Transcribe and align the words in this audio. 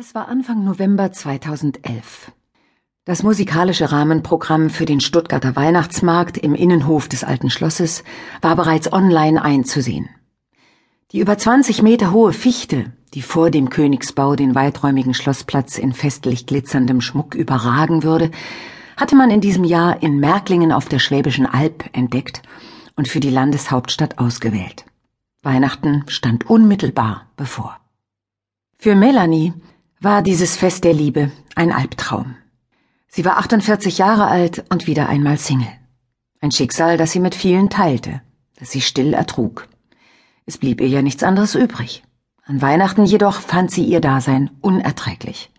Es 0.00 0.14
war 0.14 0.28
Anfang 0.28 0.62
November 0.62 1.10
2011. 1.10 2.30
Das 3.04 3.24
musikalische 3.24 3.90
Rahmenprogramm 3.90 4.70
für 4.70 4.84
den 4.84 5.00
Stuttgarter 5.00 5.56
Weihnachtsmarkt 5.56 6.38
im 6.38 6.54
Innenhof 6.54 7.08
des 7.08 7.24
alten 7.24 7.50
Schlosses 7.50 8.04
war 8.40 8.54
bereits 8.54 8.92
online 8.92 9.42
einzusehen. 9.42 10.08
Die 11.10 11.18
über 11.18 11.36
20 11.36 11.82
Meter 11.82 12.12
hohe 12.12 12.32
Fichte, 12.32 12.92
die 13.12 13.22
vor 13.22 13.50
dem 13.50 13.70
Königsbau 13.70 14.36
den 14.36 14.54
weiträumigen 14.54 15.14
Schlossplatz 15.14 15.78
in 15.78 15.92
festlich 15.92 16.46
glitzerndem 16.46 17.00
Schmuck 17.00 17.34
überragen 17.34 18.04
würde, 18.04 18.30
hatte 18.96 19.16
man 19.16 19.30
in 19.30 19.40
diesem 19.40 19.64
Jahr 19.64 20.00
in 20.00 20.20
Märklingen 20.20 20.70
auf 20.70 20.84
der 20.84 21.00
Schwäbischen 21.00 21.46
Alb 21.46 21.90
entdeckt 21.92 22.42
und 22.94 23.08
für 23.08 23.18
die 23.18 23.30
Landeshauptstadt 23.30 24.20
ausgewählt. 24.20 24.84
Weihnachten 25.42 26.04
stand 26.06 26.48
unmittelbar 26.48 27.26
bevor. 27.36 27.80
Für 28.78 28.94
Melanie 28.94 29.54
war 30.00 30.22
dieses 30.22 30.56
Fest 30.56 30.84
der 30.84 30.94
Liebe 30.94 31.32
ein 31.56 31.72
Albtraum. 31.72 32.36
Sie 33.08 33.24
war 33.24 33.38
48 33.38 33.98
Jahre 33.98 34.26
alt 34.26 34.64
und 34.68 34.86
wieder 34.86 35.08
einmal 35.08 35.38
Single. 35.38 35.66
Ein 36.40 36.52
Schicksal, 36.52 36.96
das 36.96 37.10
sie 37.10 37.18
mit 37.18 37.34
vielen 37.34 37.68
teilte, 37.68 38.22
das 38.58 38.70
sie 38.70 38.80
still 38.80 39.12
ertrug. 39.12 39.66
Es 40.46 40.56
blieb 40.56 40.80
ihr 40.80 40.88
ja 40.88 41.02
nichts 41.02 41.24
anderes 41.24 41.56
übrig. 41.56 42.04
An 42.44 42.62
Weihnachten 42.62 43.04
jedoch 43.04 43.40
fand 43.40 43.72
sie 43.72 43.84
ihr 43.84 44.00
Dasein 44.00 44.50
unerträglich. 44.60 45.50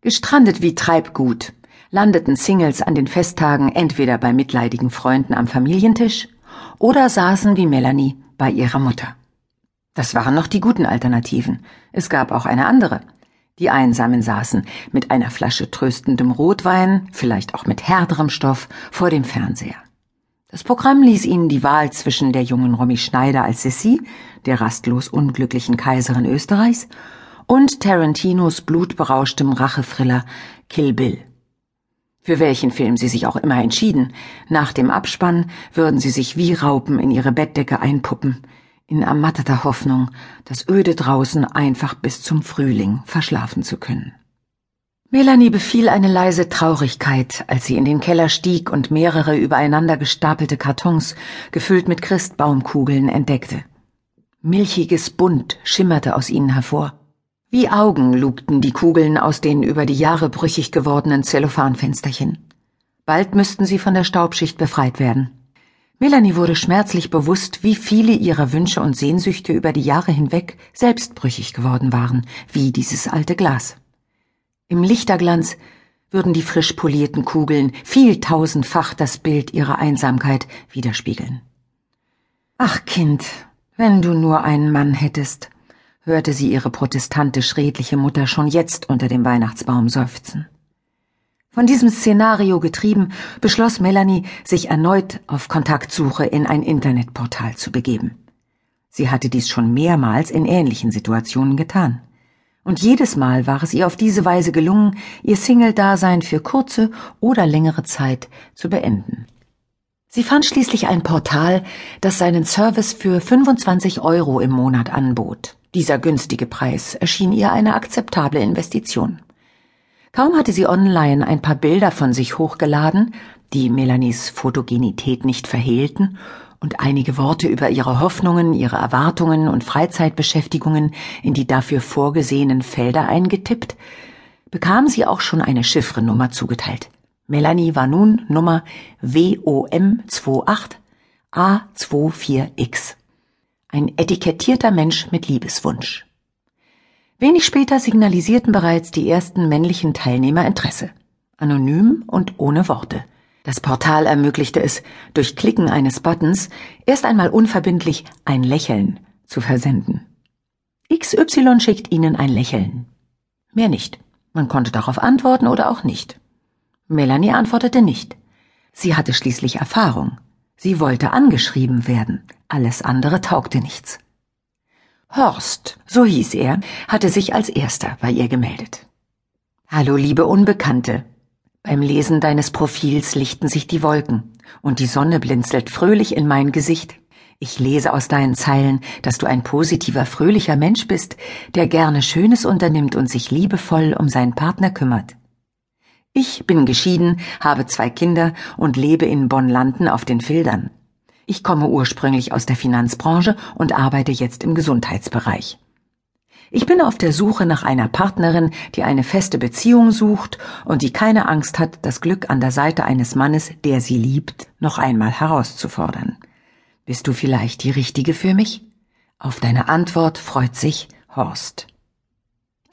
Gestrandet 0.00 0.62
wie 0.62 0.74
Treibgut 0.74 1.52
landeten 1.90 2.36
Singles 2.36 2.80
an 2.80 2.94
den 2.94 3.06
Festtagen 3.06 3.70
entweder 3.70 4.16
bei 4.16 4.32
mitleidigen 4.32 4.90
Freunden 4.90 5.34
am 5.34 5.46
Familientisch 5.46 6.28
oder 6.78 7.08
saßen 7.10 7.56
wie 7.56 7.66
Melanie 7.66 8.16
bei 8.38 8.50
ihrer 8.50 8.78
Mutter. 8.78 9.14
Das 9.92 10.14
waren 10.14 10.34
noch 10.34 10.48
die 10.48 10.60
guten 10.60 10.86
Alternativen. 10.86 11.64
Es 11.92 12.08
gab 12.08 12.32
auch 12.32 12.46
eine 12.46 12.66
andere– 12.66 13.02
die 13.60 13.70
Einsamen 13.70 14.20
saßen 14.20 14.66
mit 14.90 15.12
einer 15.12 15.30
Flasche 15.30 15.70
tröstendem 15.70 16.32
Rotwein, 16.32 17.08
vielleicht 17.12 17.54
auch 17.54 17.66
mit 17.66 17.86
härterem 17.86 18.28
Stoff, 18.28 18.68
vor 18.90 19.10
dem 19.10 19.22
Fernseher. 19.22 19.76
Das 20.48 20.64
Programm 20.64 21.02
ließ 21.02 21.24
ihnen 21.24 21.48
die 21.48 21.62
Wahl 21.62 21.92
zwischen 21.92 22.32
der 22.32 22.42
jungen 22.42 22.74
Romy 22.74 22.96
Schneider 22.96 23.44
als 23.44 23.62
Sissi, 23.62 24.00
der 24.44 24.60
rastlos 24.60 25.08
unglücklichen 25.08 25.76
Kaiserin 25.76 26.26
Österreichs, 26.26 26.88
und 27.46 27.80
Tarantinos 27.80 28.60
blutberauschtem 28.60 29.52
Rachethriller 29.52 30.24
Kill 30.68 30.92
Bill. 30.92 31.18
Für 32.22 32.40
welchen 32.40 32.70
Film 32.70 32.96
sie 32.96 33.08
sich 33.08 33.26
auch 33.26 33.36
immer 33.36 33.62
entschieden, 33.62 34.14
nach 34.48 34.72
dem 34.72 34.90
Abspann 34.90 35.50
würden 35.72 36.00
sie 36.00 36.10
sich 36.10 36.36
wie 36.36 36.54
Raupen 36.54 36.98
in 36.98 37.10
ihre 37.10 37.32
Bettdecke 37.32 37.80
einpuppen, 37.80 38.42
in 38.86 39.02
ermatteter 39.02 39.64
Hoffnung, 39.64 40.10
das 40.44 40.68
Öde 40.68 40.94
draußen 40.94 41.44
einfach 41.44 41.94
bis 41.94 42.22
zum 42.22 42.42
Frühling 42.42 43.02
verschlafen 43.06 43.62
zu 43.62 43.78
können. 43.78 44.12
Melanie 45.10 45.50
befiel 45.50 45.88
eine 45.88 46.08
leise 46.08 46.48
Traurigkeit, 46.48 47.44
als 47.46 47.66
sie 47.66 47.76
in 47.76 47.84
den 47.84 48.00
Keller 48.00 48.28
stieg 48.28 48.70
und 48.70 48.90
mehrere 48.90 49.36
übereinander 49.36 49.96
gestapelte 49.96 50.56
Kartons, 50.56 51.14
gefüllt 51.52 51.86
mit 51.86 52.02
Christbaumkugeln, 52.02 53.08
entdeckte. 53.08 53.64
Milchiges 54.42 55.10
Bunt 55.10 55.58
schimmerte 55.62 56.16
aus 56.16 56.30
ihnen 56.30 56.52
hervor. 56.52 56.94
Wie 57.48 57.70
Augen 57.70 58.12
lugten 58.12 58.60
die 58.60 58.72
Kugeln 58.72 59.16
aus 59.16 59.40
den 59.40 59.62
über 59.62 59.86
die 59.86 59.94
Jahre 59.94 60.28
brüchig 60.28 60.72
gewordenen 60.72 61.22
Zellophanfensterchen. 61.22 62.50
Bald 63.06 63.34
müssten 63.36 63.64
sie 63.66 63.78
von 63.78 63.94
der 63.94 64.04
Staubschicht 64.04 64.58
befreit 64.58 64.98
werden. 64.98 65.43
Melanie 65.98 66.36
wurde 66.36 66.56
schmerzlich 66.56 67.10
bewusst, 67.10 67.62
wie 67.62 67.76
viele 67.76 68.12
ihrer 68.12 68.52
Wünsche 68.52 68.80
und 68.80 68.96
Sehnsüchte 68.96 69.52
über 69.52 69.72
die 69.72 69.82
Jahre 69.82 70.12
hinweg 70.12 70.58
selbstbrüchig 70.72 71.54
geworden 71.54 71.92
waren, 71.92 72.26
wie 72.52 72.72
dieses 72.72 73.08
alte 73.08 73.36
Glas. 73.36 73.76
Im 74.68 74.82
Lichterglanz 74.82 75.56
würden 76.10 76.32
die 76.32 76.42
frisch 76.42 76.72
polierten 76.72 77.24
Kugeln 77.24 77.72
vieltausendfach 77.84 78.94
das 78.94 79.18
Bild 79.18 79.52
ihrer 79.52 79.78
Einsamkeit 79.78 80.46
widerspiegeln. 80.70 81.42
Ach 82.58 82.84
Kind, 82.84 83.24
wenn 83.76 84.02
du 84.02 84.14
nur 84.14 84.42
einen 84.42 84.70
Mann 84.70 84.94
hättest, 84.94 85.50
hörte 86.02 86.32
sie 86.32 86.52
ihre 86.52 86.70
protestantisch 86.70 87.56
redliche 87.56 87.96
Mutter 87.96 88.26
schon 88.26 88.46
jetzt 88.46 88.88
unter 88.88 89.08
dem 89.08 89.24
Weihnachtsbaum 89.24 89.88
seufzen. 89.88 90.46
Von 91.54 91.66
diesem 91.66 91.88
Szenario 91.88 92.58
getrieben, 92.58 93.12
beschloss 93.40 93.78
Melanie, 93.78 94.24
sich 94.42 94.70
erneut 94.70 95.20
auf 95.28 95.46
Kontaktsuche 95.46 96.24
in 96.24 96.48
ein 96.48 96.64
Internetportal 96.64 97.54
zu 97.54 97.70
begeben. 97.70 98.18
Sie 98.90 99.08
hatte 99.08 99.28
dies 99.28 99.48
schon 99.48 99.72
mehrmals 99.72 100.32
in 100.32 100.46
ähnlichen 100.46 100.90
Situationen 100.90 101.56
getan. 101.56 102.00
Und 102.64 102.82
jedes 102.82 103.14
Mal 103.14 103.46
war 103.46 103.62
es 103.62 103.72
ihr 103.72 103.86
auf 103.86 103.94
diese 103.94 104.24
Weise 104.24 104.50
gelungen, 104.50 104.96
ihr 105.22 105.36
Single-Dasein 105.36 106.22
für 106.22 106.40
kurze 106.40 106.90
oder 107.20 107.46
längere 107.46 107.84
Zeit 107.84 108.28
zu 108.54 108.68
beenden. 108.68 109.26
Sie 110.08 110.24
fand 110.24 110.44
schließlich 110.44 110.88
ein 110.88 111.04
Portal, 111.04 111.62
das 112.00 112.18
seinen 112.18 112.44
Service 112.44 112.92
für 112.92 113.20
25 113.20 114.00
Euro 114.00 114.40
im 114.40 114.50
Monat 114.50 114.92
anbot. 114.92 115.56
Dieser 115.72 115.98
günstige 115.98 116.46
Preis 116.46 116.96
erschien 116.96 117.32
ihr 117.32 117.52
eine 117.52 117.74
akzeptable 117.74 118.40
Investition. 118.40 119.20
Kaum 120.14 120.36
hatte 120.36 120.52
sie 120.52 120.68
online 120.68 121.26
ein 121.26 121.42
paar 121.42 121.56
Bilder 121.56 121.90
von 121.90 122.12
sich 122.12 122.38
hochgeladen, 122.38 123.14
die 123.52 123.68
Melanies 123.68 124.30
Fotogenität 124.30 125.24
nicht 125.24 125.48
verhehlten, 125.48 126.18
und 126.60 126.78
einige 126.80 127.18
Worte 127.18 127.48
über 127.48 127.68
ihre 127.68 128.00
Hoffnungen, 128.00 128.54
ihre 128.54 128.76
Erwartungen 128.76 129.48
und 129.48 129.64
Freizeitbeschäftigungen 129.64 130.94
in 131.22 131.34
die 131.34 131.46
dafür 131.46 131.80
vorgesehenen 131.80 132.62
Felder 132.62 133.08
eingetippt, 133.08 133.76
bekam 134.50 134.86
sie 134.86 135.04
auch 135.04 135.20
schon 135.20 135.42
eine 135.42 135.64
Chiffrenummer 135.64 136.30
zugeteilt. 136.30 136.90
Melanie 137.26 137.74
war 137.74 137.88
nun 137.88 138.22
Nummer 138.28 138.62
WOM28 139.02 140.76
A24X. 141.32 142.94
Ein 143.68 143.92
etikettierter 143.96 144.70
Mensch 144.70 145.10
mit 145.10 145.26
Liebeswunsch. 145.26 146.06
Wenig 147.24 147.46
später 147.46 147.80
signalisierten 147.80 148.52
bereits 148.52 148.90
die 148.90 149.08
ersten 149.08 149.48
männlichen 149.48 149.94
Teilnehmer 149.94 150.44
Interesse. 150.46 150.90
Anonym 151.38 152.04
und 152.06 152.34
ohne 152.36 152.68
Worte. 152.68 153.02
Das 153.44 153.60
Portal 153.60 154.04
ermöglichte 154.04 154.62
es, 154.62 154.82
durch 155.14 155.34
Klicken 155.34 155.70
eines 155.70 156.00
Buttons 156.00 156.50
erst 156.84 157.06
einmal 157.06 157.30
unverbindlich 157.30 158.04
ein 158.26 158.42
Lächeln 158.42 159.00
zu 159.24 159.40
versenden. 159.40 160.04
XY 160.94 161.60
schickt 161.60 161.90
Ihnen 161.90 162.14
ein 162.14 162.28
Lächeln. 162.28 162.84
Mehr 163.54 163.70
nicht. 163.70 163.98
Man 164.34 164.48
konnte 164.48 164.70
darauf 164.70 164.98
antworten 164.98 165.46
oder 165.46 165.70
auch 165.70 165.82
nicht. 165.82 166.20
Melanie 166.88 167.30
antwortete 167.30 167.80
nicht. 167.80 168.18
Sie 168.74 168.96
hatte 168.96 169.14
schließlich 169.14 169.56
Erfahrung. 169.56 170.18
Sie 170.56 170.78
wollte 170.78 171.14
angeschrieben 171.14 171.88
werden. 171.88 172.22
Alles 172.48 172.82
andere 172.82 173.22
taugte 173.22 173.60
nichts. 173.60 173.98
Horst, 175.16 175.78
so 175.86 176.04
hieß 176.04 176.34
er, 176.34 176.58
hatte 176.88 177.08
sich 177.08 177.34
als 177.34 177.48
erster 177.48 177.96
bei 178.00 178.10
ihr 178.10 178.26
gemeldet. 178.26 178.86
Hallo, 179.68 179.94
liebe 179.94 180.26
Unbekannte. 180.26 181.04
Beim 181.62 181.82
Lesen 181.82 182.20
deines 182.20 182.50
Profils 182.50 183.14
lichten 183.14 183.46
sich 183.48 183.68
die 183.68 183.84
Wolken 183.84 184.32
und 184.60 184.80
die 184.80 184.86
Sonne 184.86 185.20
blinzelt 185.20 185.70
fröhlich 185.70 186.16
in 186.16 186.26
mein 186.26 186.50
Gesicht. 186.50 186.96
Ich 187.38 187.60
lese 187.60 187.92
aus 187.92 188.08
deinen 188.08 188.34
Zeilen, 188.34 188.80
dass 189.02 189.18
du 189.18 189.26
ein 189.26 189.44
positiver, 189.44 190.04
fröhlicher 190.04 190.56
Mensch 190.56 190.88
bist, 190.88 191.16
der 191.54 191.68
gerne 191.68 192.02
Schönes 192.02 192.44
unternimmt 192.44 192.96
und 192.96 193.08
sich 193.08 193.30
liebevoll 193.30 193.94
um 193.96 194.08
seinen 194.08 194.34
Partner 194.34 194.70
kümmert. 194.70 195.14
Ich 196.12 196.44
bin 196.46 196.66
geschieden, 196.66 197.20
habe 197.38 197.66
zwei 197.66 197.88
Kinder 197.88 198.34
und 198.56 198.76
lebe 198.76 199.06
in 199.06 199.28
Bonn-Landen 199.28 199.88
auf 199.88 200.04
den 200.04 200.20
Fildern. 200.20 200.70
Ich 201.26 201.42
komme 201.42 201.68
ursprünglich 201.68 202.32
aus 202.32 202.46
der 202.46 202.56
Finanzbranche 202.56 203.36
und 203.54 203.72
arbeite 203.72 204.12
jetzt 204.12 204.44
im 204.44 204.54
Gesundheitsbereich. 204.54 205.58
Ich 206.50 206.66
bin 206.66 206.80
auf 206.80 206.98
der 206.98 207.12
Suche 207.12 207.46
nach 207.46 207.64
einer 207.64 207.88
Partnerin, 207.88 208.50
die 208.74 208.84
eine 208.84 209.02
feste 209.02 209.38
Beziehung 209.38 209.90
sucht 209.90 210.38
und 210.64 210.82
die 210.82 210.92
keine 210.92 211.28
Angst 211.28 211.58
hat, 211.58 211.80
das 211.82 212.00
Glück 212.00 212.30
an 212.30 212.40
der 212.40 212.52
Seite 212.52 212.84
eines 212.84 213.14
Mannes, 213.14 213.50
der 213.64 213.80
sie 213.80 213.98
liebt, 213.98 214.46
noch 214.60 214.78
einmal 214.78 215.10
herauszufordern. 215.10 216.16
Bist 216.84 217.08
du 217.08 217.12
vielleicht 217.12 217.64
die 217.64 217.70
Richtige 217.70 218.14
für 218.14 218.34
mich? 218.34 218.62
Auf 219.18 219.40
deine 219.40 219.68
Antwort 219.68 220.18
freut 220.18 220.54
sich 220.54 220.88
Horst. 221.16 221.66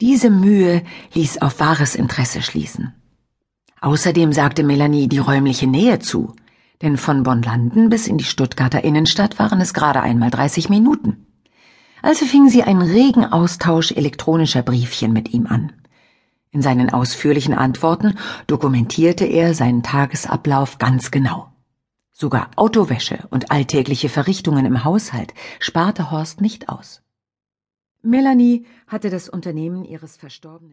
Diese 0.00 0.30
Mühe 0.30 0.82
ließ 1.14 1.40
auf 1.42 1.58
wahres 1.60 1.94
Interesse 1.94 2.42
schließen. 2.42 2.94
Außerdem 3.80 4.32
sagte 4.32 4.62
Melanie 4.62 5.08
die 5.08 5.18
räumliche 5.18 5.66
Nähe 5.66 5.98
zu 5.98 6.36
denn 6.82 6.96
von 6.96 7.22
Bonn-Landen 7.22 7.88
bis 7.88 8.08
in 8.08 8.18
die 8.18 8.24
Stuttgarter 8.24 8.84
Innenstadt 8.84 9.38
waren 9.38 9.60
es 9.60 9.72
gerade 9.72 10.02
einmal 10.02 10.30
30 10.30 10.68
Minuten. 10.68 11.26
Also 12.02 12.26
fing 12.26 12.48
sie 12.48 12.64
einen 12.64 12.82
regen 12.82 13.24
Austausch 13.24 13.92
elektronischer 13.92 14.62
Briefchen 14.62 15.12
mit 15.12 15.32
ihm 15.32 15.46
an. 15.46 15.72
In 16.50 16.60
seinen 16.60 16.90
ausführlichen 16.90 17.54
Antworten 17.54 18.18
dokumentierte 18.46 19.24
er 19.24 19.54
seinen 19.54 19.82
Tagesablauf 19.82 20.78
ganz 20.78 21.10
genau. 21.10 21.48
Sogar 22.10 22.50
Autowäsche 22.56 23.26
und 23.30 23.50
alltägliche 23.50 24.08
Verrichtungen 24.08 24.66
im 24.66 24.84
Haushalt 24.84 25.32
sparte 25.60 26.10
Horst 26.10 26.40
nicht 26.40 26.68
aus. 26.68 27.02
Melanie 28.02 28.66
hatte 28.86 29.08
das 29.08 29.28
Unternehmen 29.28 29.84
ihres 29.84 30.16
verstorbenen 30.16 30.60